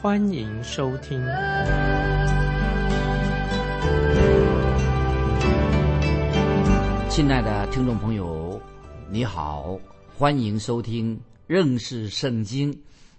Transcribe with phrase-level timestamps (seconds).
[0.00, 1.20] 欢迎收听。
[7.10, 8.62] 亲爱的听众朋友，
[9.10, 9.76] 你好，
[10.16, 12.72] 欢迎收听认识圣经，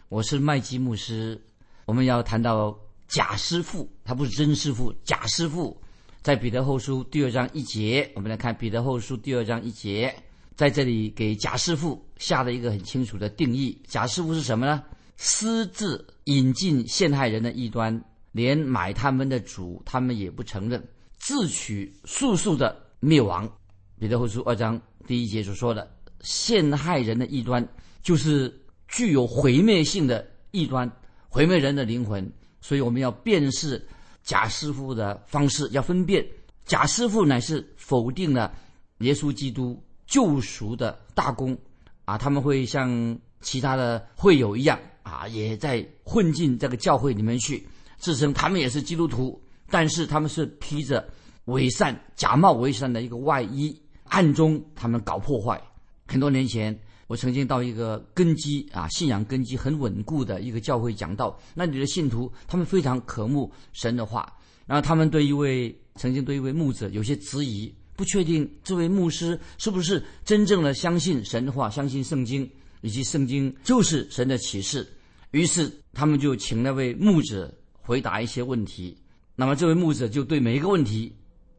[0.07, 1.37] 我是麦基牧师。
[1.83, 2.73] 我们要谈到
[3.09, 5.77] 假师傅，他不是真师傅，假师傅。
[6.21, 10.15] 在彼得后书第二章一节，我们来看彼得后书第二章一节，
[10.55, 13.77] 在这里给假师傅下了一个很清楚的定义。
[13.85, 14.81] 假师傅是什么呢？
[15.21, 23.51] 私自引进陷害人的异端，连买他们的主他们也不承认，自取速速的灭亡。
[23.99, 25.89] 彼得后书二章第一节所说的
[26.21, 27.67] 陷害人的异端，
[28.01, 30.89] 就是具有毁灭性的异端，
[31.27, 32.31] 毁灭人的灵魂。
[32.61, 33.87] 所以我们要辨识。
[34.21, 36.23] 假师傅的方式要分辨，
[36.65, 38.53] 假师傅乃是否定了
[38.99, 41.57] 耶稣基督救赎的大功
[42.05, 42.15] 啊！
[42.15, 47.65] 他们会像其他的会友一样啊，也在混进这个教会里面去，
[47.97, 51.07] 自称他们也是基督徒，但是他们是披着
[51.45, 53.75] 伪善、假冒伪善的一个外衣，
[54.05, 55.61] 暗中他们搞破坏。
[56.07, 64.31] 很多年前，我曾经到一个根基啊，信仰根基很稳固的一个教会讲道，那里的信徒他们非常渴慕神的话，
[64.65, 72.49] 然后他们对一位曾经对一位牧者有些质疑，不确定这位牧师是不是真正的相信神的话，相信圣经
[72.81, 74.87] 以及圣经就是神的启示，
[75.31, 78.97] 于是他们就请那位牧者回答一些问题，
[79.35, 81.15] 那么这位牧者就对每一个问题，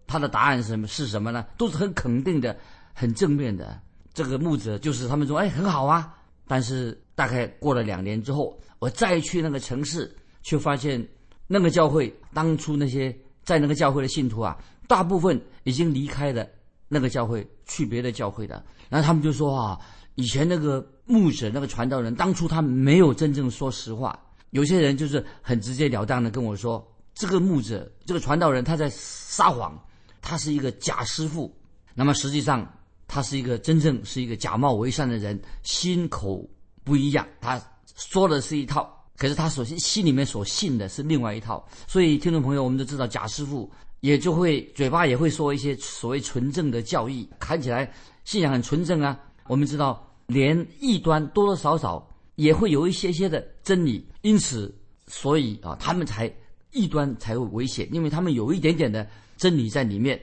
[0.07, 1.45] 他的答案是什么是什么呢？
[1.57, 2.57] 都是很肯定的，
[2.93, 3.81] 很正面的。
[4.13, 6.15] 这个牧者就是他们说，哎，很好啊。
[6.47, 11.07] 但是大概过了两年之后，我再去那个城市，却发现
[11.47, 14.59] 那个教会当初那些在那个教会的信徒啊，
[14.89, 16.45] 大部分已经离开了
[16.89, 18.65] 那个教会，去别的教会的。
[18.89, 19.79] 然后他们就说啊，
[20.17, 24.19] 以前那个牧者、那个传道人，当初他没有真正说实话。
[24.51, 29.79] 有些人就是很直截了当的跟我说，这个牧者、这个传道人他在撒谎，
[30.23, 31.55] 他是一个假师傅。
[31.95, 32.67] 那么实际上。
[33.13, 36.49] 他是一个真正是一个假冒伪善的人，心口
[36.85, 37.27] 不一样。
[37.41, 37.61] 他
[37.97, 41.67] 说的是一套，可是他所心心里面所信的是另外一套。
[41.89, 43.69] 所以听众朋友，我们都知道，假师傅
[43.99, 47.93] 也就会嘴巴也会说一些所谓纯正的教义，看起来
[48.25, 49.19] 信仰很纯正啊。
[49.49, 54.75] 我们知道，连异端多多少少也会有一些些的真理，因此，
[55.07, 56.33] 所以啊，他们才
[56.73, 60.21] 异端才会危险，因为他们有一点点的真理在里面，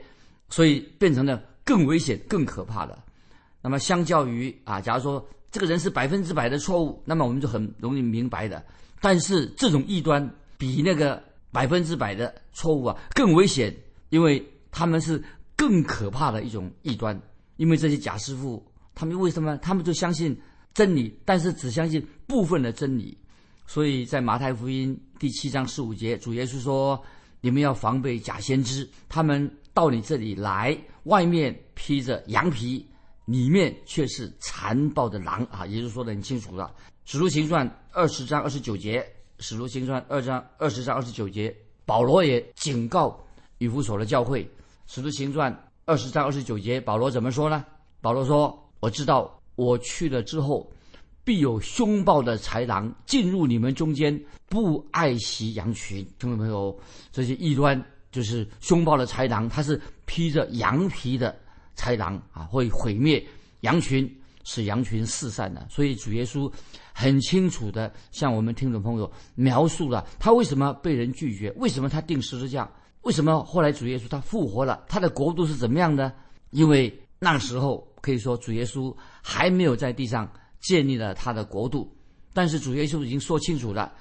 [0.50, 1.42] 所以变成了。
[1.68, 2.98] 更危险、更可怕的。
[3.62, 8.64] 那么，相较于啊，假如说这个人是百分之百的错误，那么我们就很容易明白的。
[9.02, 13.76] 但是，这种异端比那个百分之百的错误啊更危险，
[14.12, 14.42] 因为
[14.72, 15.22] 他们是
[15.58, 17.22] 更可怕的一种异端。
[17.58, 18.66] 因为这些假师傅，
[18.98, 19.56] 他们为什么？
[19.58, 20.36] 他们就相信
[20.74, 23.16] 真理，但是只相信部分的真理。
[23.68, 27.00] 所以在马太福音第七章十五节，主耶稣说
[27.40, 29.48] ：“你们要防备假先知，他们。”
[29.78, 32.84] 到你这里来，外面披着羊皮，
[33.26, 35.68] 里面却是残暴的狼啊！
[35.68, 36.74] 也就是说的很清楚了。
[37.06, 39.06] 使徒行传二十章二十九节，
[39.38, 43.24] 使徒行传二章二十章二十九节，保罗也警告
[43.60, 44.50] 以弗所的教会。
[44.88, 47.64] 使徒行传二十章二十九节，保罗怎么说呢？
[48.02, 50.72] 保罗说：“我知道我去了之后，
[51.24, 56.78] 必有凶暴的豺狼进入你们中间，不爱惜羊群。”听众朋友，
[57.12, 57.84] 这些异端。
[58.10, 61.38] 就是凶暴的豺狼，它是披着羊皮的
[61.76, 63.24] 豺狼啊，会毁灭
[63.62, 64.10] 羊群，
[64.46, 65.68] 使羊群四散的。
[65.70, 66.52] 所以主耶稣
[66.94, 72.68] 很清楚的向我们听众朋友描述了他为什么被人拒绝，为什么他定十字架，
[73.02, 76.12] 为什么后来主耶稣他复活了，他的国度是怎么样的？
[76.52, 81.96] 因为那时候可以说主耶稣还没有在地上建立了他的国度，
[82.34, 83.94] 但是主耶稣已经说清楚了，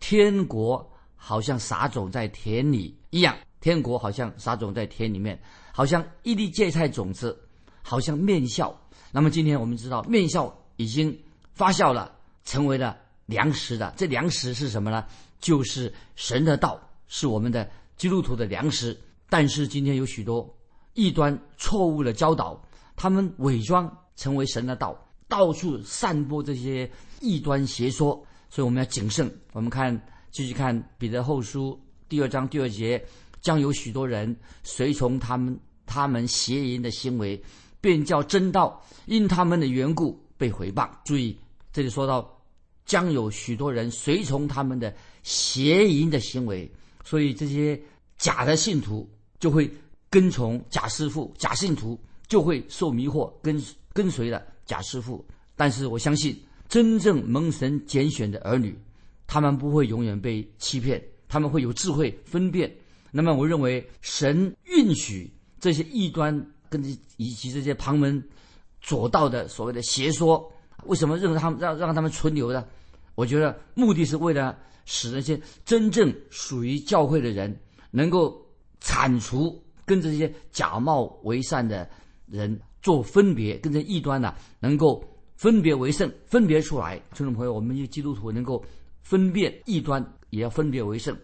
[0.00, 3.36] 天国好像撒种在田里一样。
[3.60, 5.40] 天国好像撒种在田里面，
[5.72, 7.38] 好像一粒芥菜种子，
[7.80, 8.74] 好像面酵。
[9.12, 11.16] 那么今天我们知道，面酵已经
[11.54, 12.10] 发酵了，
[12.44, 13.94] 成为了粮食的。
[13.96, 15.06] 这粮食是什么呢？
[15.38, 19.00] 就是神的道，是我们的基督徒的粮食。
[19.28, 20.52] 但是今天有许多
[20.94, 22.62] 异端错误的教导，
[22.96, 24.96] 他们伪装成为神的道，
[25.28, 26.90] 到处散播这些
[27.20, 28.24] 异端邪说。
[28.50, 29.34] 所以我们要谨慎。
[29.52, 29.98] 我们看，
[30.30, 31.80] 继续看彼得后书。
[32.06, 33.02] 第二章第二节，
[33.40, 37.42] 将有许多人随从他们他们邪淫的行为，
[37.80, 40.86] 便叫真道因他们的缘故被毁谤。
[41.02, 41.34] 注意，
[41.72, 42.30] 这里说到
[42.84, 46.70] 将有许多人随从他们的邪淫的行为，
[47.02, 47.80] 所以这些
[48.18, 49.10] 假的信徒
[49.40, 49.72] 就会
[50.12, 51.98] 跟从假师傅，假信徒
[52.28, 53.58] 就会受迷惑，跟
[53.94, 55.24] 跟随了假师傅。
[55.56, 56.38] 但是我相信，
[56.68, 58.78] 真正蒙神拣选的儿女，
[59.26, 62.70] 他们不会永远被欺骗，他们会有智慧分辨。
[63.10, 66.84] 那么，我认为神允许这些异端跟
[67.16, 68.22] 以及这些旁门
[68.82, 70.52] 左道的所谓的邪说，
[70.84, 72.62] 为什么让他们让让他们存留呢？
[73.14, 77.58] 我觉得目的是为了使那些真正属于教会的人
[77.90, 78.46] 能够
[78.80, 81.88] 铲除跟这些假冒为善的
[82.26, 85.04] 人做分别，跟这异端呢能够。
[85.34, 88.64] 分别为圣，分别出来，听众朋友，我们基督徒能够
[89.00, 90.00] 分辨异端，
[90.30, 91.16] 也要分别为圣。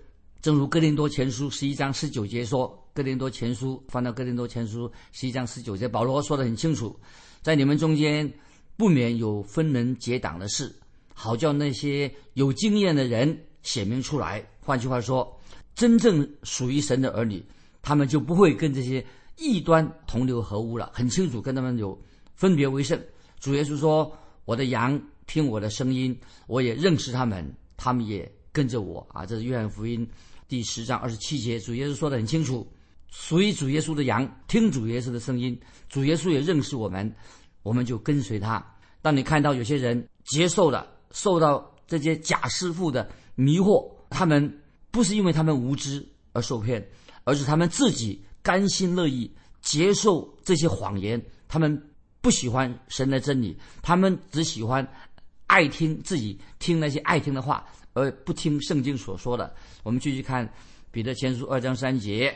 [0.42, 6.98] 正如哥林多前书十一章十九节说，哥林多前书翻到哥林多前书十一章十九节，保罗说的很清楚，
[7.42, 8.28] 在你们中间
[8.76, 10.74] 不免有分人结党的事，
[11.14, 14.44] 好叫那些有经验的人显明出来。
[14.58, 15.32] 换句话说，
[15.76, 17.40] 真正属于神的儿女，
[17.82, 19.04] 他们就不会跟这些
[19.36, 21.98] 异端同流合污了，很清楚跟他们有
[22.34, 23.00] 分别为圣。
[23.40, 24.12] 主耶稣说
[24.44, 30.06] ：“我的羊听我的声音，我也认识他们，他们也跟着我。”啊，这是约翰福音
[30.48, 31.60] 第十章二十七节。
[31.60, 32.66] 主耶稣说的很清楚：
[33.10, 35.58] 属于主耶稣的羊听主耶稣的声音，
[35.88, 37.14] 主耶稣也认识我们，
[37.62, 38.64] 我们就跟随他。
[39.00, 44.60] 当你看到有些人接受了受到这些假师傅的迷惑，他们
[44.90, 46.84] 不是因为他们无知而受骗，
[47.28, 49.30] 而是他们自己甘心乐意
[49.60, 51.84] 接受这些谎言，他们。
[52.20, 54.86] 不喜欢神的真理，他们只喜欢
[55.46, 57.64] 爱听自己听那些爱听的话，
[57.94, 59.54] 而不听圣经所说的。
[59.84, 60.52] 我们继续看
[60.90, 62.34] 彼得前书二章三节，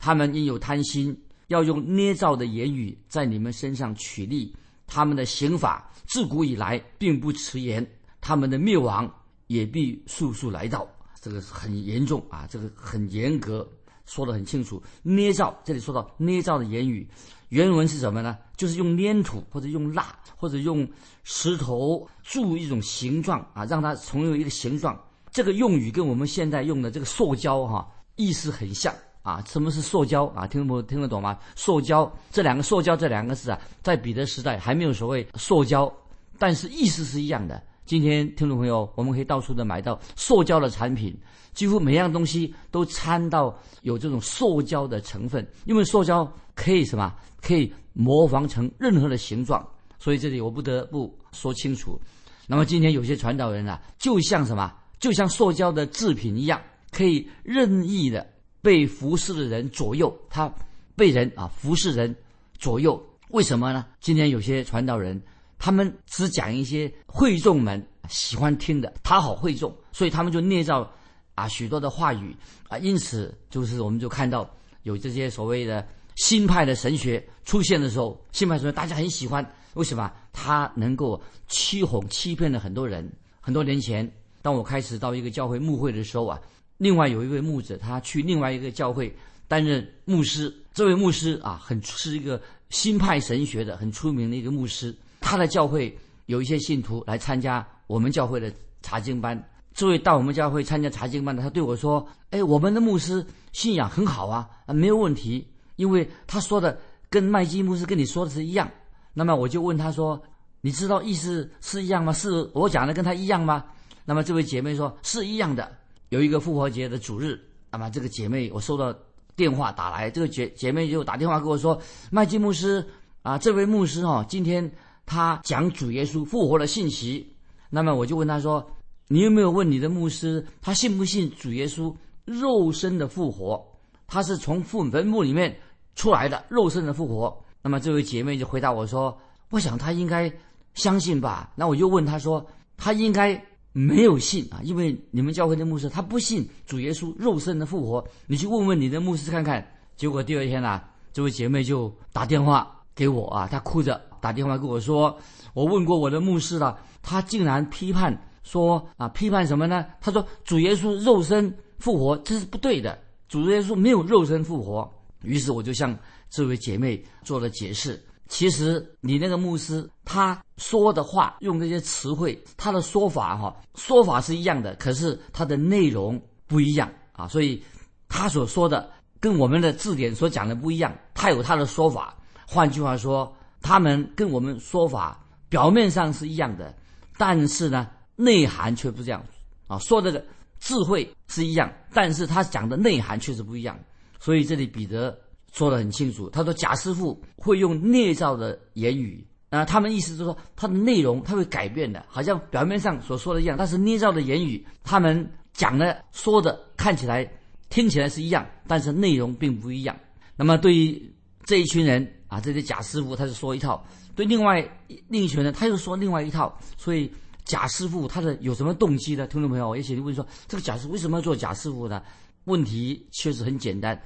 [0.00, 1.16] 他们因有贪心，
[1.46, 4.52] 要用捏造的言语在你们身上取利，
[4.84, 7.88] 他们的刑法自古以来并不迟延，
[8.20, 9.08] 他们的灭亡
[9.46, 10.86] 也必速速来到。
[11.22, 13.66] 这个很严重啊，这个很严格，
[14.06, 14.82] 说得很清楚。
[15.02, 17.08] 捏造，这里说到捏造的言语。
[17.48, 18.38] 原文是什么呢？
[18.56, 20.88] 就是用粘土或者用蜡或者用
[21.24, 24.96] 石头铸一种形状啊，让它重有一个形状。
[25.32, 29.42] 这个用语跟我们现在用的这个塑胶哈意思很像啊。
[29.48, 30.46] 什么是塑胶啊？
[30.46, 31.36] 听不听得懂吗？
[31.56, 35.92] 塑胶这两个塑胶这两个字啊，在彼得时代还没有所谓塑胶，
[36.38, 37.60] 但是意思是一样的。
[37.90, 41.12] 今天听众朋友，我们可以到处的买到塑胶的产品，
[41.52, 43.52] 几乎每样东西都掺到
[43.82, 47.12] 有这种塑胶的成分，因为塑胶可以什么？
[47.42, 52.00] 可以模仿成任何的形状，所以这里我不得不说清楚。
[52.46, 54.72] 那么今天有些传道人啊，就像什么？
[55.00, 58.24] 就像塑胶的制品一样，可以任意的
[58.62, 60.48] 被服侍的人左右，他
[60.94, 62.14] 被人啊服侍人
[62.56, 63.04] 左右。
[63.30, 63.84] 为什么呢？
[63.98, 65.20] 今天有些传道人。
[65.60, 70.90] 他们只讲一些会众们喜欢听的，讨好会众，所以他们就捏造
[71.34, 72.34] 啊许多的话语
[72.68, 74.50] 啊，因此就是我们就看到
[74.84, 75.86] 有这些所谓的
[76.16, 80.10] 新派的神学出现的时候，新派神学大家很喜欢，为什么？
[80.32, 83.06] 他能够欺哄、欺骗了很多人。
[83.42, 86.40] 很多年前，当我开始到一个教会牧会的时候啊，
[86.78, 89.14] 另外有一位牧者，他去另外一个教会
[89.46, 94.96] 担任牧师，这位牧师啊，很是一个新派神学的很出名的一个牧师。
[95.20, 95.96] 他的教会
[96.26, 99.40] 有一些信徒来参加我们教会的查经班。
[99.72, 105.46] 这位到我们教会参加查经班的，他对我说：“哎，我们的牧师信仰很好啊，啊，没有问题。
[105.76, 106.76] 因为他说的
[107.08, 108.68] 跟麦基牧师跟你说的是一样。”
[109.14, 110.20] 那么我就问他说
[110.60, 112.12] ：“你知道意思是一样吗？
[112.12, 113.64] 是我讲的跟他一样吗？”
[114.04, 115.70] 那么这位姐妹说：“是一样的。”
[116.10, 118.92] 有一个复活节的主日，那么这个姐妹我收到
[119.36, 122.84] 电话打来，这个姐姐妹就打电话跟我说：“麦基牧师
[123.22, 124.68] 啊，这位牧师哦，今天。”
[125.12, 127.34] 他讲主耶稣复活的信息，
[127.68, 128.64] 那么我就问他说
[129.10, 131.92] ：“你有没有问你的牧师，他信不信主耶稣
[132.24, 133.60] 肉身的复活？
[134.06, 135.58] 他是从坟坟墓里面
[135.96, 139.18] 出来的肉身的复活？”那么这位姐妹就回答我说
[139.50, 140.32] ：“我想他应该
[140.74, 142.46] 相信吧。”那我就问他说
[142.78, 143.34] ：“他应该
[143.72, 148.06] 没有信啊，因为你们教会的牧师他不信主耶稣肉身的复活。
[148.28, 149.66] 你去问问你的牧师看看。”
[149.98, 150.80] 结果第二天呢，
[151.12, 154.00] 这位姐妹就打电话给我啊，她哭着。
[154.20, 155.16] 打电话跟我说，
[155.54, 159.84] 我问过我的牧师了，他竟然批判说啊，批判什么呢？
[160.00, 162.98] 他说主耶稣肉身复活这是不对的，
[163.28, 164.90] 主耶稣没有肉身复活。
[165.22, 165.96] 于是我就向
[166.30, 168.02] 这位姐妹做了解释。
[168.28, 177.26] 其实你那个牧师他说的话用这些词汇，他的说法哈说法是一样的，可是他的内容不一样啊。
[177.26, 177.60] 所以
[178.08, 182.16] 他所说的跟我们的字典所讲的不一样，他有他的说法。
[182.46, 186.74] 换句话说，他们跟我们说法表面上是一样的，
[187.16, 189.24] 但是呢，内涵却不这样
[189.66, 189.78] 啊。
[189.78, 190.24] 说这个
[190.58, 193.78] 智慧是一样，但是他讲的内涵确实不一样。
[194.18, 195.18] 所以这里彼得
[195.52, 207.28] 说的很清楚，他说贾师傅会用捏造的言语啊，他们意思就是说他的内容他会改变的，好像表面上所说的一样，但是捏造的言语，他们讲的说的看起来
[207.68, 209.96] 听起来是一样，但是内容并不一样。
[210.36, 211.14] 那么对于
[211.50, 212.08] 这一群人。
[212.30, 214.64] 啊，这些贾师傅他是说一套，对另外
[215.08, 217.10] 另一群人他又说另外一套，所以
[217.44, 219.26] 贾师傅他的有什么动机呢？
[219.26, 222.00] 听众朋友，也许你问说，这个贾师为什么要做贾师傅呢？
[222.44, 224.00] 问题确实很简单，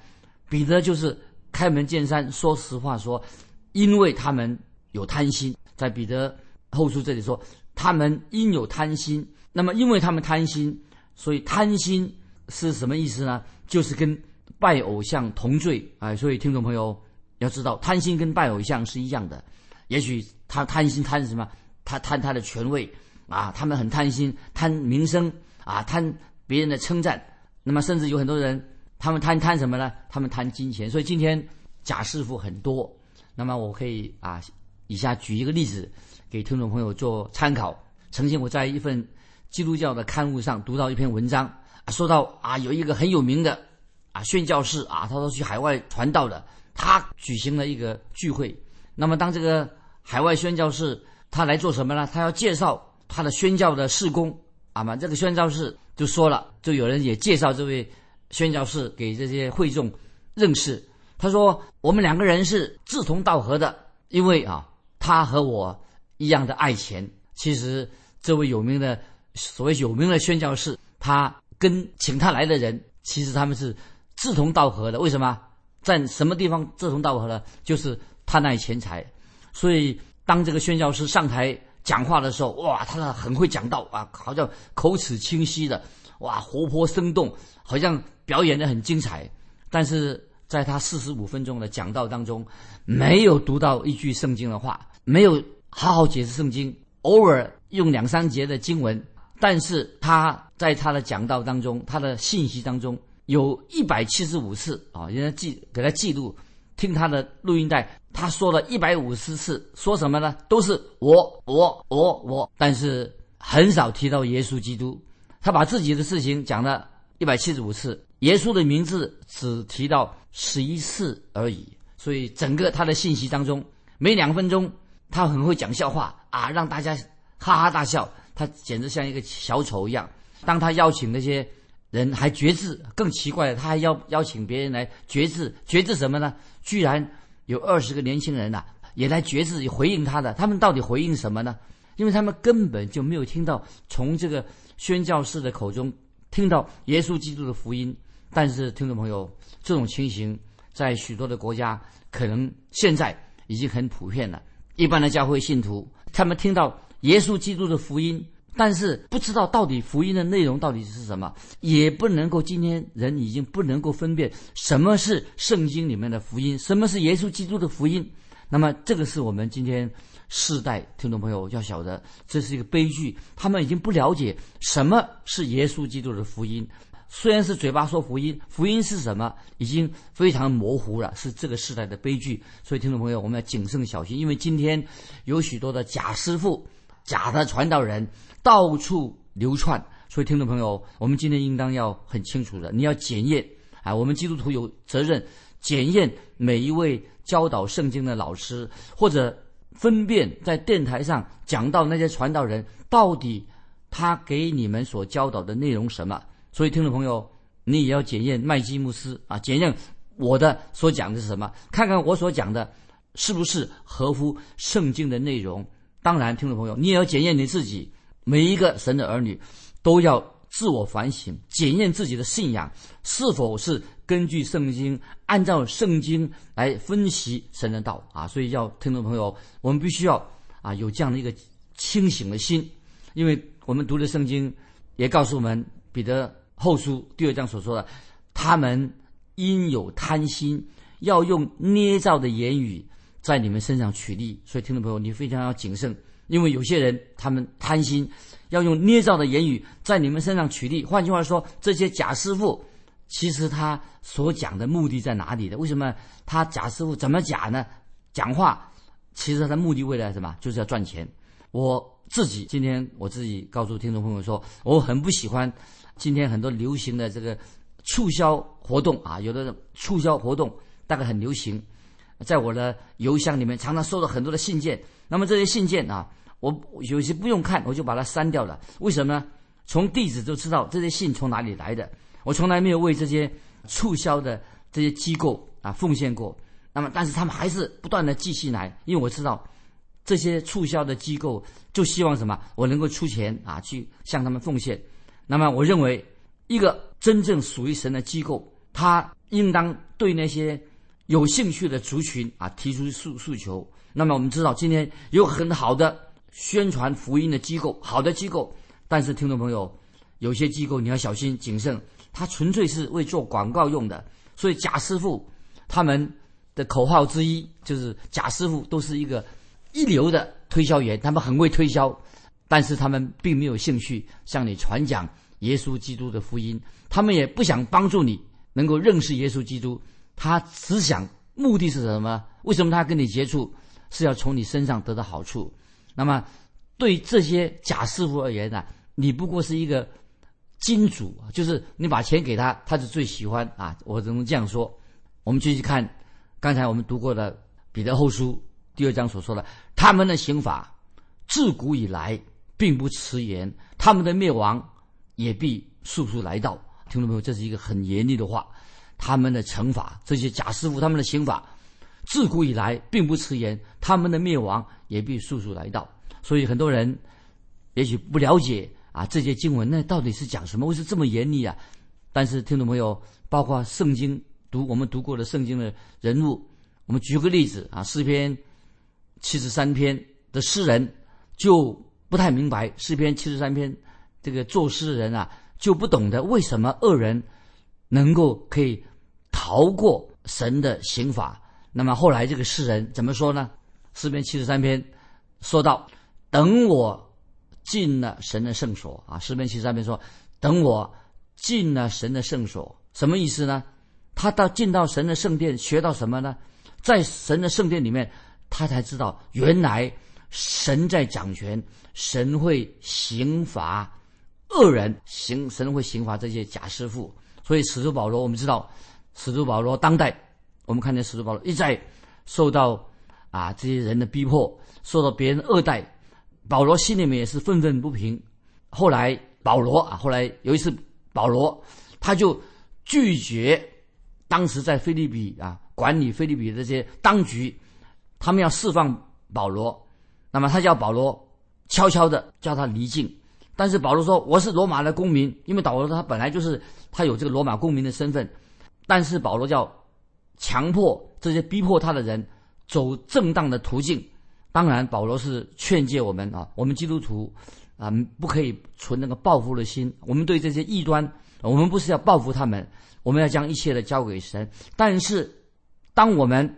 [0.48, 1.14] 彼得就是
[1.52, 3.22] 开门见山说实话说，
[3.72, 4.58] 因为他们
[4.92, 6.34] 有贪心，在彼得
[6.70, 7.38] 后书这里说，
[7.74, 9.22] 他们因有贪心，
[9.52, 10.74] 那么因为他们贪心，
[11.14, 12.10] 所以贪心
[12.48, 13.44] 是什么意思呢？
[13.66, 14.18] 就是跟
[14.58, 16.98] 拜偶像同罪哎，所以听众朋友。
[17.38, 19.42] 要知道，贪心跟拜偶像是一样的。
[19.88, 21.48] 也许他贪心贪什么？
[21.84, 22.90] 他贪他的权位
[23.28, 23.52] 啊！
[23.54, 25.30] 他们很贪心，贪名声
[25.64, 27.22] 啊，贪别人的称赞。
[27.62, 28.62] 那么，甚至有很多人，
[28.98, 29.92] 他们贪贪什么呢？
[30.08, 30.90] 他们贪金钱。
[30.90, 31.46] 所以今天
[31.82, 32.90] 假师傅很多。
[33.34, 34.40] 那么，我可以啊，
[34.86, 35.90] 以下举一个例子
[36.30, 37.78] 给听众朋友做参考。
[38.10, 39.06] 曾经我在一份
[39.50, 41.44] 基督教的刊物上读到一篇文章，
[41.84, 43.60] 啊说到啊，有一个很有名的
[44.12, 46.42] 啊宣教士啊，他说去海外传道的。
[46.74, 48.54] 他举行了一个聚会，
[48.94, 49.68] 那么当这个
[50.02, 51.00] 海外宣教士
[51.30, 52.08] 他来做什么呢？
[52.12, 54.36] 他要介绍他的宣教的事工
[54.72, 54.96] 啊嘛。
[54.96, 57.88] 这个宣教士就说了，就有人也介绍这位
[58.30, 59.90] 宣教士给这些会众
[60.34, 60.82] 认识。
[61.16, 63.74] 他说：“我们两个人是志同道合的，
[64.08, 65.80] 因为啊，他和我
[66.18, 67.08] 一样的爱钱。
[67.34, 67.88] 其实
[68.20, 69.00] 这位有名的
[69.34, 73.74] 所谓有名的宣教士，他跟请他来的人，其实他们是
[74.16, 74.98] 志同道合的。
[74.98, 75.40] 为什么？”
[75.84, 77.42] 在什么地方志同道合呢？
[77.62, 79.04] 就是贪爱钱财，
[79.52, 85.82] 所以当这个宣教师上台讲话的时候，哇，他很会讲道啊，好像口齿清晰的，
[86.20, 87.30] 哇，活泼生动，
[87.62, 89.30] 好像表演的很精彩。
[89.68, 92.46] 但是在他四十五分钟的讲道当中，
[92.86, 99.06] 没有读到一句圣经的话，没有好好解释圣经，偶尔用两三节的经文，
[99.38, 102.98] 但是他在他的讲道当中，他的信息当中。
[103.26, 106.36] 有一百七十五次啊，人家记给他记录，
[106.76, 110.36] 听他的录音带，他说了一百五十次，说什么呢？
[110.46, 115.00] 都是我我我我，但是很少提到耶稣基督。
[115.40, 121.66] 他把自己的事情讲了一百七十五次，耶稣的名字只提到十一次而已。
[121.96, 123.64] 所以整个他的信息当中，
[123.96, 124.70] 每两分钟
[125.10, 126.94] 他很会讲笑话啊，让大家
[127.38, 130.06] 哈哈大笑，他简直像一个小丑一样。
[130.44, 131.48] 当他邀请那些。
[131.94, 136.34] 人还绝志，更奇怪的，他还邀邀请别人来绝志，绝志什么呢？
[136.60, 137.08] 居然
[137.46, 138.64] 有二十个年轻人呐，
[138.96, 140.34] 也来绝志回应他的。
[140.34, 141.56] 他们到底回应什么呢？
[141.94, 144.44] 因为他们根本就没有听到从这个
[144.76, 145.92] 宣教士的口中
[146.32, 147.96] 听到耶稣基督的福音。
[148.32, 149.30] 但是听众朋友，
[149.62, 150.36] 这种情形
[150.72, 154.42] 在许多的国家可能现在已经很普遍了。
[154.74, 158.26] 一般的教会信徒，他们听到耶稣基督的福音。
[158.56, 168.08] 但是不知道到底福音的内容到底是什么，也不能够今天人已经不能够分辨什么是圣经里面的福音，什么是耶稣基督的福音。
[168.48, 169.90] 那么这个是我们今天
[170.28, 173.16] 世代听众朋友要晓得，这是一个悲剧。
[173.34, 176.66] 他们已经不了解什么是耶稣基督的福音，
[177.08, 182.40] 虽然是嘴巴说福音，福音是什么已经非常模糊了，是这个时代的悲剧。
[182.62, 184.86] 所以听众朋友，我们要谨慎小心，因为今天
[185.24, 186.64] 有许多的假师傅、
[187.04, 188.08] 假的传道人。
[188.42, 193.42] 到处流窜，所以听众朋友，我们今天应当要很清楚的，你要检验
[193.82, 195.26] 啊，我们基督徒有责任
[195.60, 199.34] 检验每一位教导圣经的老师，或者
[199.72, 203.46] 分辨在电台上讲到那些传道人到底
[203.88, 206.22] 他给你们所教导的内容什么。
[206.52, 207.26] 所以听众朋友，
[207.64, 209.74] 你也要检验麦基穆斯啊，检验
[210.16, 212.70] 我的所讲的是什么，看看我所讲的
[213.14, 215.64] 是不是合乎圣经的内容。
[216.04, 217.90] 当然，听众朋友，你也要检验你自己。
[218.24, 219.40] 每一个神的儿女，
[219.82, 222.70] 都要自我反省，检验自己的信仰
[223.02, 228.28] 是否是根据圣经，按照圣经来分析神的道啊！
[228.28, 230.22] 所以，要听众朋友，我们必须要
[230.60, 231.34] 啊有这样的一个
[231.78, 232.70] 清醒的心，
[233.14, 234.54] 因为我们读的圣经
[234.96, 237.86] 也告诉我们，彼得后书第二章所说的，
[238.34, 238.92] 他们
[239.36, 240.62] 因有贪心，
[241.00, 242.86] 要用捏造的言语
[243.24, 244.38] 在你们身上取利。
[244.44, 245.96] 所以，听众朋友，你非常要谨慎。
[246.26, 248.08] 因为有些人他们贪心，
[248.50, 250.84] 要用捏造的言语在你们身上取利。
[250.84, 252.62] 换句话说，这些假师傅、
[253.08, 255.56] 其实他所讲的目的在哪里的？
[255.56, 257.66] 为什么他假师傅怎么假呢？
[258.12, 258.70] 讲话
[259.14, 260.36] 其实他的目的为了什么？
[260.40, 261.06] 就是要赚钱。
[261.50, 265.52] 我自己今天我自己告诉听众朋友说，我很不喜欢
[265.96, 267.36] 今天很多流行的这个
[267.84, 270.50] 促销活动啊，有的促销活动
[270.86, 271.62] 大概很流行，
[272.24, 274.82] 在我的邮箱里面常常收到很多的信件。
[275.06, 276.08] 那么这些信件啊，
[276.40, 278.58] 我有些不用看，我就把它删掉了。
[278.80, 279.24] 为什么呢？
[279.66, 281.88] 从地址就知道这些信从哪里来的。
[282.22, 283.30] 我从来没有为这些
[283.66, 286.36] 促销的这些机构啊奉献过，
[286.72, 289.42] 那么但是他们还是不断的寄信来，因为我知道
[290.04, 294.80] 这些促销的机构就希望什么，我能够出钱啊去向他们奉献。
[295.26, 296.04] 那么我认为
[296.46, 300.60] 一个真正属于神的机构，他应当对那些
[301.06, 303.66] 有兴趣的族群啊提出诉诉求。
[303.92, 305.98] 那么我们知道今天有很好的
[306.32, 308.54] 宣传福音的机构，好的机构，
[308.88, 309.72] 但是听众朋友，
[310.18, 311.80] 有些机构你要小心谨慎。
[312.12, 314.04] 他纯粹是为做广告用的，
[314.36, 315.28] 所以贾师傅
[315.66, 316.12] 他们
[316.54, 319.24] 的口号之一就是贾师傅都是一个
[319.72, 321.96] 一流的推销员，他们很会推销，
[322.46, 325.08] 但是他们并没有兴趣向你传讲
[325.40, 328.20] 耶稣基督的福音，他们也不想帮助你
[328.52, 329.80] 能够认识耶稣基督，
[330.16, 332.24] 他只想目的是什么？
[332.42, 333.52] 为什么他跟你接触
[333.90, 335.52] 是要从你身上得到好处？
[335.94, 336.24] 那么
[336.76, 338.64] 对这些假师傅而言呢？
[338.94, 339.88] 你不过是一个。
[340.60, 343.76] 金主，就是你把钱给他，他就最喜欢啊！
[343.84, 344.72] 我只能这样说。
[345.22, 345.86] 我们继续看，
[346.40, 347.30] 刚才我们读过的
[347.70, 348.32] 《彼得后书》
[348.74, 349.44] 第二章所说的，
[349.76, 350.74] 他们的刑法
[351.28, 352.18] 自古以来
[352.56, 354.66] 并不迟延，他们的灭亡
[355.16, 356.56] 也必速速来到。
[356.88, 358.46] 听众朋友，这是一个很严厉的话。
[358.98, 361.44] 他们的惩罚，这些假师傅他们的刑法
[362.06, 365.88] 自古以来并不迟延，他们的灭亡也必速速来到。
[366.22, 366.98] 所以很多人
[367.74, 368.70] 也许不了解。
[368.94, 370.64] 啊，这些经文那到底是讲什么？
[370.66, 371.56] 为什么这么严厉啊？
[372.12, 376.48] 但是听众朋友，包括圣经读我们读过的圣经的人物，
[376.86, 378.38] 我们举个例子啊，诗篇
[379.20, 380.94] 七十三篇的诗人
[381.36, 381.72] 就
[382.08, 383.76] 不太明白，诗篇七十三篇
[384.22, 387.20] 这个作诗的人啊就不懂得为什么恶人
[387.88, 388.80] 能够可以
[389.34, 391.42] 逃过神的刑罚。
[391.72, 393.50] 那么后来这个诗人怎么说呢？
[393.92, 394.82] 四篇七十三篇
[395.40, 395.84] 说到
[396.30, 397.02] ：“等我。”
[397.64, 399.98] 进了神的圣所啊，四篇七十三篇说
[400.38, 400.94] ：“等我
[401.34, 403.64] 进了神的圣所，什么意思呢？
[404.14, 406.36] 他到进到神的圣殿，学到什么呢？
[406.82, 408.12] 在神的圣殿里面，
[408.50, 409.90] 他才知道原来
[410.28, 411.62] 神在掌权，
[411.94, 413.90] 神会刑罚
[414.50, 417.10] 恶人，刑神会刑罚这些假师傅。
[417.42, 418.70] 所以使徒保罗，我们知道，
[419.14, 420.16] 使徒保罗当代，
[420.66, 421.80] 我们看见使徒保罗一再
[422.26, 422.84] 受到
[423.30, 425.84] 啊这些人的逼迫，受到别人恶待。”
[426.46, 428.22] 保罗心里面也是愤愤不平。
[428.68, 430.70] 后来保罗啊，后来有一次
[431.10, 431.58] 保罗
[431.98, 432.38] 他就
[432.84, 433.66] 拒绝
[434.28, 437.58] 当时在菲利比啊管理菲利比的这些当局，
[438.18, 438.94] 他们要释放
[439.32, 439.88] 保罗，
[440.30, 441.18] 那么他叫保罗
[441.68, 443.10] 悄悄的叫他离境。
[443.56, 446.60] 但是保罗说我是罗马的公民，因为保罗他本来就是
[446.92, 448.28] 他有这个罗马公民的身份。
[448.86, 449.70] 但是保罗叫
[450.36, 452.24] 强迫这些逼迫他的人
[452.68, 454.04] 走正当的途径。
[454.52, 457.32] 当然，保罗是劝诫我们啊，我们基督徒
[457.76, 459.92] 啊，不可以存那个报复的心。
[460.06, 462.64] 我们对这些异端，我们不是要报复他们，
[463.02, 464.48] 我们要将一切的交给神。
[464.76, 465.28] 但是，
[465.92, 466.48] 当我们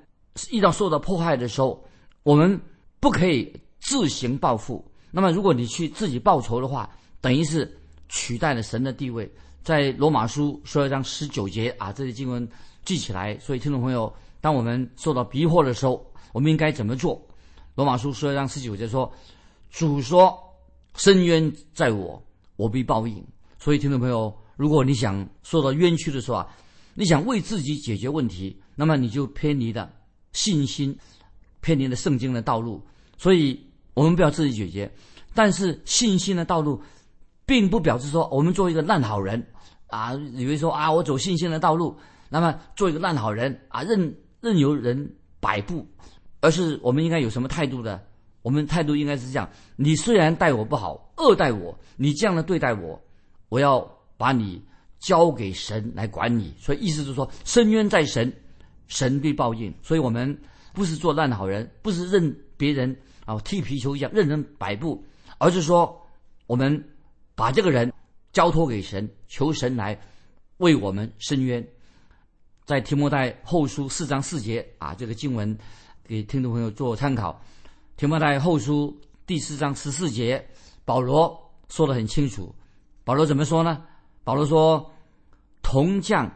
[0.51, 1.83] 遇到受到迫害的时候，
[2.23, 2.61] 我们
[3.01, 4.85] 不可以自行报复。
[5.11, 6.91] 那么，如果你去自己报仇的话，
[7.23, 7.75] 等于是
[8.11, 9.27] 取代了神的地位。
[9.67, 12.49] 在罗马书十二章十九节啊，这些经文
[12.85, 13.37] 记起来。
[13.41, 17.21] 所以，听众朋友，当我们受到逼迫的时候，我们应该怎么做？
[17.75, 19.13] 罗马书十二章十九节说
[19.69, 20.39] ：“主说，
[20.95, 22.23] 深渊在我，
[22.55, 23.27] 我必报应。”
[23.59, 26.47] 所以，听众朋友，如果你想受到冤屈的时候啊，
[26.95, 29.91] 你想为自己解决问题，那么你就偏离了
[30.31, 30.97] 信心，
[31.61, 32.81] 偏离了圣经的道路。
[33.19, 33.61] 所以，
[33.95, 34.89] 我们不要自己解决。
[35.35, 36.81] 但是，信心的道路，
[37.45, 39.45] 并不表示说我们做一个烂好人
[39.88, 41.96] 啊，以为说啊，我走信心的道路，
[42.29, 45.87] 那么做一个烂好人啊，任任由人摆布。
[46.42, 48.01] 而是我们应该有什么态度的？
[48.42, 53.01] 我们态度应该是这样：你虽然待我不好，恶待我，你这样的对待我，
[53.49, 53.81] 我要
[54.16, 54.62] 把你
[55.01, 56.55] 交给神来管你。
[56.59, 58.33] 所以意思就是说，深渊在神，
[58.87, 59.75] 神必报应。
[59.83, 60.38] 所以我们
[60.72, 62.94] 不是做烂好人，不是任别人
[63.25, 65.03] 啊踢皮球一样任人摆布，
[65.38, 66.01] 而是说
[66.46, 66.85] 我们
[67.35, 67.92] 把这个人
[68.37, 69.99] 交托给神，求神来
[70.59, 71.66] 为我们伸冤。
[72.66, 75.59] 在提摩太后书四章四节啊，这个经文。
[76.05, 77.33] 给听众朋友做参考，
[77.96, 78.94] 《提摩太后书》
[79.27, 80.46] 第四章十四节，
[80.85, 82.55] 保罗说的很清楚。
[83.05, 83.83] 保罗怎么说呢？
[84.22, 84.92] 保罗说
[85.62, 86.31] ：“铜匠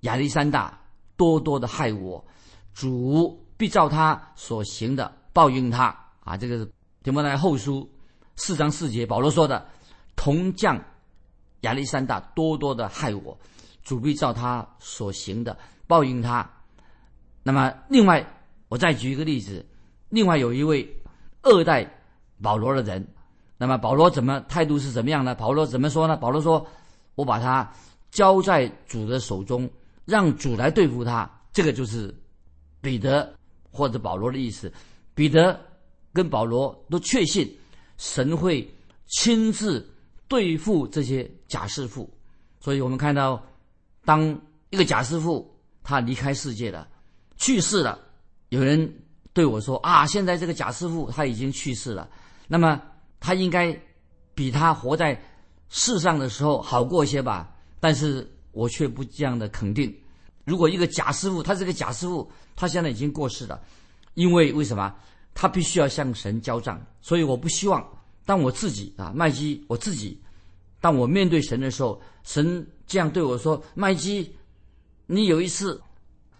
[0.00, 0.80] 亚历山大
[1.16, 2.24] 多多的害我，
[2.72, 5.94] 主必照他所行的报应他。
[6.20, 6.72] 啊，这个是
[7.02, 7.86] 提摩太后书
[8.36, 9.68] 四章四节，保罗说的：
[10.16, 10.82] 铜匠
[11.62, 13.36] 亚历山大多多的害我，
[13.82, 15.56] 主必照他所行的
[15.88, 16.48] 报应他。
[17.42, 18.24] 那么，另外
[18.68, 19.66] 我再举一个例子，
[20.10, 20.88] 另外有一位
[21.42, 21.92] 二代
[22.40, 23.06] 保罗的人，
[23.58, 25.34] 那么保罗怎么态度是怎么样呢？
[25.34, 26.16] 保罗怎么说呢？
[26.16, 26.66] 保罗说
[27.14, 27.72] ：“我把他
[28.10, 29.68] 交在主的手中，
[30.04, 32.14] 让主来对付他。”这个就是
[32.80, 33.34] 彼得
[33.70, 34.72] 或者保罗的意思。
[35.14, 35.60] 彼得
[36.12, 37.58] 跟保罗都确信
[37.98, 38.68] 神会
[39.06, 39.86] 亲自
[40.32, 42.08] 对付这些假师傅，
[42.58, 43.44] 所以我们看到，
[44.02, 44.40] 当
[44.70, 46.88] 一个假师傅他离开世界了。
[47.36, 47.98] 去世了，
[48.48, 48.90] 有人
[49.34, 52.08] 对我说：“啊，现在这个假师傅他已经去世了，
[52.48, 52.80] 那么
[53.20, 53.78] 他应该
[54.34, 55.22] 比他活在
[55.68, 59.94] 世上的时候好过一些吧？”但是我却不这样的肯定。
[60.46, 63.60] 如果一个假师傅，他这个假师傅，他现在已经过世了，
[64.14, 64.94] 因为为什么？
[65.34, 67.86] 他必须要向神交账，所以我不希望
[68.24, 70.18] 当我自己啊，麦基，我自己，
[70.80, 74.30] 当我面对神的时候，神这样对我说：“麦基，
[75.06, 75.80] 你有一次。”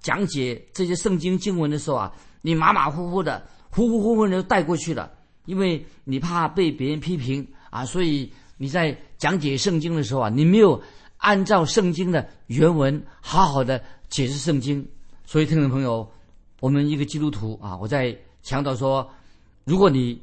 [0.03, 3.41] 讲解这些圣经经文的时候啊，你马马虎虎的、
[3.71, 5.09] 糊糊糊糊的带过去了，
[5.45, 10.83] 因为你怕被别人批评啊，所以你在讲解圣经的时候啊，你没有
[11.19, 14.85] 按照圣经的原文好好的解释圣经。
[15.25, 16.11] 所以，听众朋友，
[16.59, 19.09] 我们一个基督徒啊，我在强调说，
[19.63, 20.21] 如果你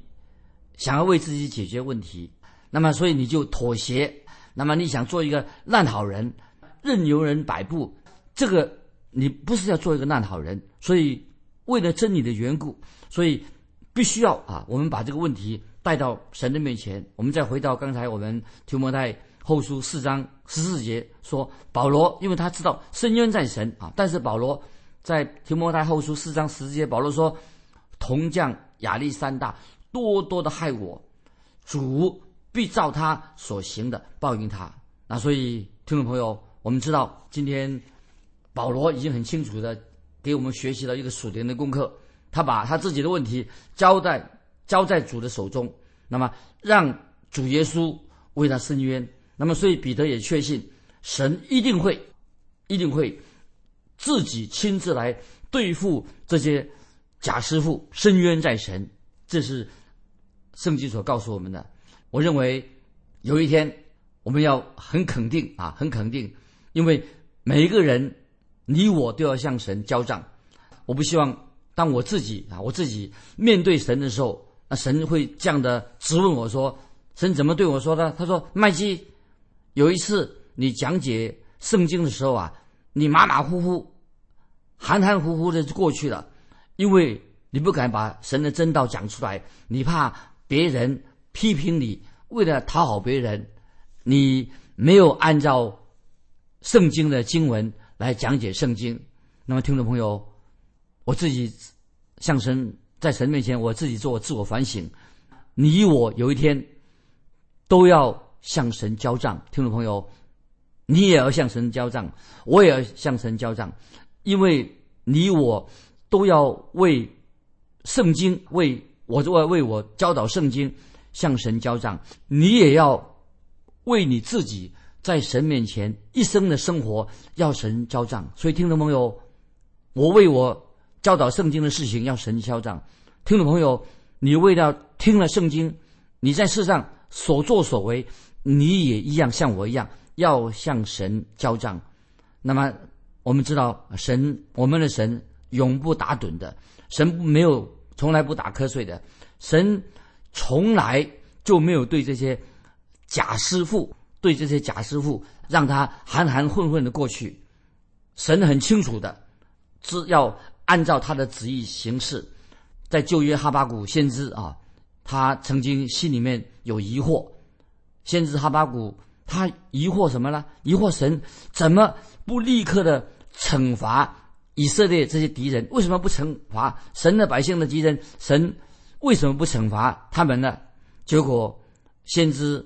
[0.80, 2.34] 想要为自己解决问题，
[2.72, 4.12] 那么所以你就妥协，
[4.56, 6.34] 那么你想做一个烂好人，
[6.82, 7.96] 任由人摆布，
[8.34, 8.80] 这个。
[9.12, 11.20] 你不是要做一个烂好人，所以
[11.66, 13.44] 为了真理的缘故，所以
[13.92, 17.04] 必须要啊，我们把这个问题带到神的面前。
[17.16, 24.62] 我们再回到刚才我们提摩太后书四章十四节说，保罗因为他知道深渊在神啊，但是保罗
[25.02, 27.36] 在提摩太后书四章十四节，保罗说，
[27.98, 29.56] 铜匠亚历山大
[29.92, 31.02] 多多的害我，
[31.66, 32.22] 主
[32.52, 34.74] 必照他所行的报应他。
[35.08, 37.82] 那所以听众朋友，我们知道今天。
[38.52, 39.80] 保罗已经很清楚的
[40.22, 41.94] 给我们学习了一个属灵的功课，
[42.30, 44.30] 他把他自己的问题交在
[44.66, 45.72] 交在主的手中，
[46.10, 46.94] 那么让
[47.30, 47.98] 主耶稣
[48.34, 49.08] 为他伸冤。
[49.38, 50.70] 那么，所以彼得也确信
[51.04, 52.04] 神一定会
[52.68, 53.18] 一定会
[53.98, 55.18] 自己亲自来
[55.52, 56.68] 对付这些
[57.22, 58.90] 假师傅，伸冤在神。
[59.26, 59.70] 这是
[60.60, 61.66] 圣经所告诉我们的。
[62.12, 62.70] 我认为
[63.22, 63.74] 有一天
[64.24, 66.30] 我们要很肯定啊，很肯定，
[66.74, 67.02] 因为
[67.44, 68.14] 每一个人。
[68.72, 70.24] 你我都要向神交账，
[70.86, 71.36] 我不希望
[71.74, 76.78] 当我自己啊，我自己面对神的时候，那神会这样的质问我说
[77.18, 79.08] ：“神怎么对我说的？”他说：“麦基，
[79.74, 82.54] 有一次你讲解圣经的时候啊，
[82.94, 83.92] 你马马虎虎、
[84.78, 86.28] 含含糊糊的就过去了，
[86.76, 87.20] 因为
[87.50, 90.16] 你不敢把神的真道讲出来，你怕
[90.50, 93.50] 别人批评你，为了讨好别人，
[94.04, 95.80] 你没有按照
[96.62, 98.98] 圣经的经文。”来讲解圣经，
[99.46, 100.26] 那么听众朋友，
[101.04, 101.54] 我自己
[102.20, 104.90] 向神在神面前，我自己做自我反省。
[105.54, 106.66] 你我有一天
[107.68, 110.10] 都要向神交账，听众朋友，
[110.86, 112.10] 你也要向神交账，
[112.46, 113.70] 我也要向神交账，
[114.24, 115.70] 因为你我
[116.08, 117.06] 都要为
[117.84, 120.74] 圣经为我为为我教导圣经
[121.12, 123.16] 向神交账，你也要
[123.84, 124.72] 为你自己。
[125.02, 129.18] 在神面前一生的生活要神交账，所以听众朋友，
[129.94, 132.84] 我为我教导圣经的事情要神交账。
[133.24, 133.82] 听众朋友，
[134.20, 135.74] 你为了听了圣经，
[136.20, 138.06] 你在世上所作所为，
[138.44, 141.80] 你也一样像我一样要向神交账。
[142.42, 142.72] 那么
[143.24, 146.54] 我们知道，神我们的神永不打盹的，
[146.90, 147.66] 神没有
[148.00, 149.04] 从来不打瞌睡的，
[149.40, 149.84] 神
[150.32, 151.06] 从来
[151.44, 152.40] 就没有对这些
[153.08, 153.94] 假师傅。
[154.22, 157.42] 对这些假师傅，让他含含混混的过去，
[158.18, 159.18] 神很清楚的，
[159.82, 162.26] 只要按照他的旨意行事。
[162.90, 164.58] 在旧约哈巴谷先知啊，
[165.06, 167.26] 他曾经心里面有疑惑，
[168.04, 170.44] 先知哈巴谷他疑惑什么呢？
[170.64, 171.22] 疑惑神
[171.54, 174.14] 怎么不立刻的惩罚
[174.60, 175.66] 以色列这些敌人？
[175.72, 177.98] 为什么不惩罚神的百姓的敌人？
[178.20, 178.54] 神
[179.00, 180.60] 为什么不惩罚他们呢？
[181.06, 181.58] 结果
[182.04, 182.66] 先知。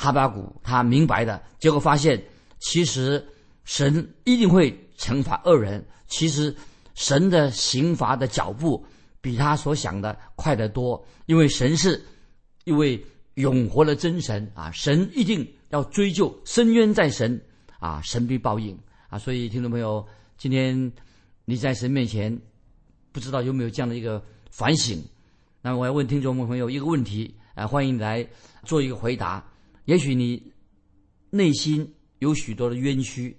[0.00, 2.22] 哈巴谷他明白的结果发现，
[2.60, 3.26] 其实
[3.64, 5.84] 神一定会惩罚恶人。
[6.06, 6.54] 其实
[6.94, 8.86] 神的刑罚的脚步
[9.20, 12.00] 比他所想的快得多，因为神是
[12.62, 14.70] 一位永活的真神啊！
[14.70, 17.40] 神一定要追究，深渊在神
[17.80, 18.00] 啊！
[18.04, 19.18] 神必报应啊。
[19.18, 20.92] 所以，听众朋友，今天
[21.48, 22.38] 你在神面前，
[23.10, 25.02] 不知道有没有这样的一个反省？
[25.62, 28.28] 那我要问听众朋友一个问题啊，欢迎你来
[28.64, 29.42] 做一个回答。
[29.86, 30.52] 也许你
[31.30, 33.34] 内心有许多的冤屈，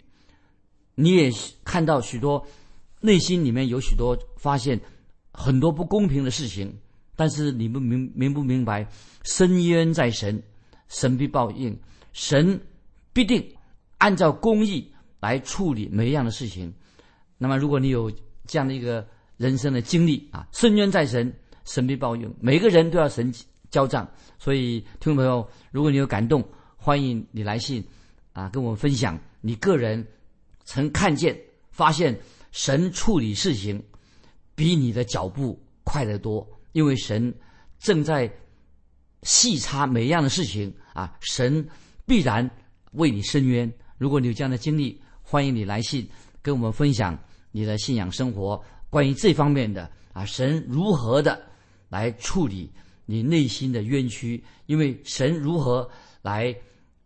[0.96, 1.32] 你也
[1.64, 2.44] 看到许多
[3.00, 4.82] 内心里面有许多发现
[5.32, 6.80] 很多不公平的事情，
[7.16, 8.90] 但是你们明明不明白？
[9.22, 10.42] 深渊在神，
[10.88, 11.80] 神必报应，
[12.12, 12.60] 神
[13.14, 13.56] 必定
[14.00, 16.74] 按照公义来处理每一样的事情。
[17.40, 18.12] 那么，如果你有
[18.46, 19.04] 这样的一个
[19.38, 21.34] 人生的经历啊，深渊在神。
[21.66, 23.32] 神必报应，每个人都要神
[23.70, 24.10] 交账。
[24.40, 26.44] 所以，听众朋友，如果你有感动，
[26.78, 27.86] 欢迎你来信，
[28.34, 30.04] 啊，跟我们分享你个人
[30.64, 32.18] 曾看见、发现
[32.52, 33.84] 神处理事情
[34.56, 37.32] 比你的脚步快得多，因为神
[37.78, 38.32] 正在
[39.22, 41.64] 细查每一样的事情啊，神
[42.04, 42.50] 必然
[42.94, 43.72] 为你伸冤。
[44.00, 46.10] 如果你有这样的经历，欢迎你来信
[46.42, 47.16] 跟我们分享
[47.52, 51.48] 你的信仰生活，关于这方面的啊，神如何的。
[51.90, 52.72] 来处理
[53.08, 55.90] 你内心的冤屈，因为神如何
[56.22, 56.56] 来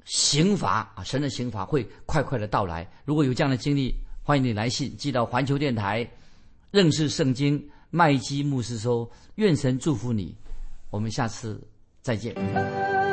[0.03, 1.03] 刑罚啊？
[1.05, 2.85] 神的刑罚会快快的到来。
[3.05, 6.05] 如果有这样的经历，欢迎你来信寄到环球电台，
[6.69, 10.35] 认识圣经麦基牧师说，愿神祝福你。
[10.89, 11.65] 我们下次
[12.01, 13.12] 再见。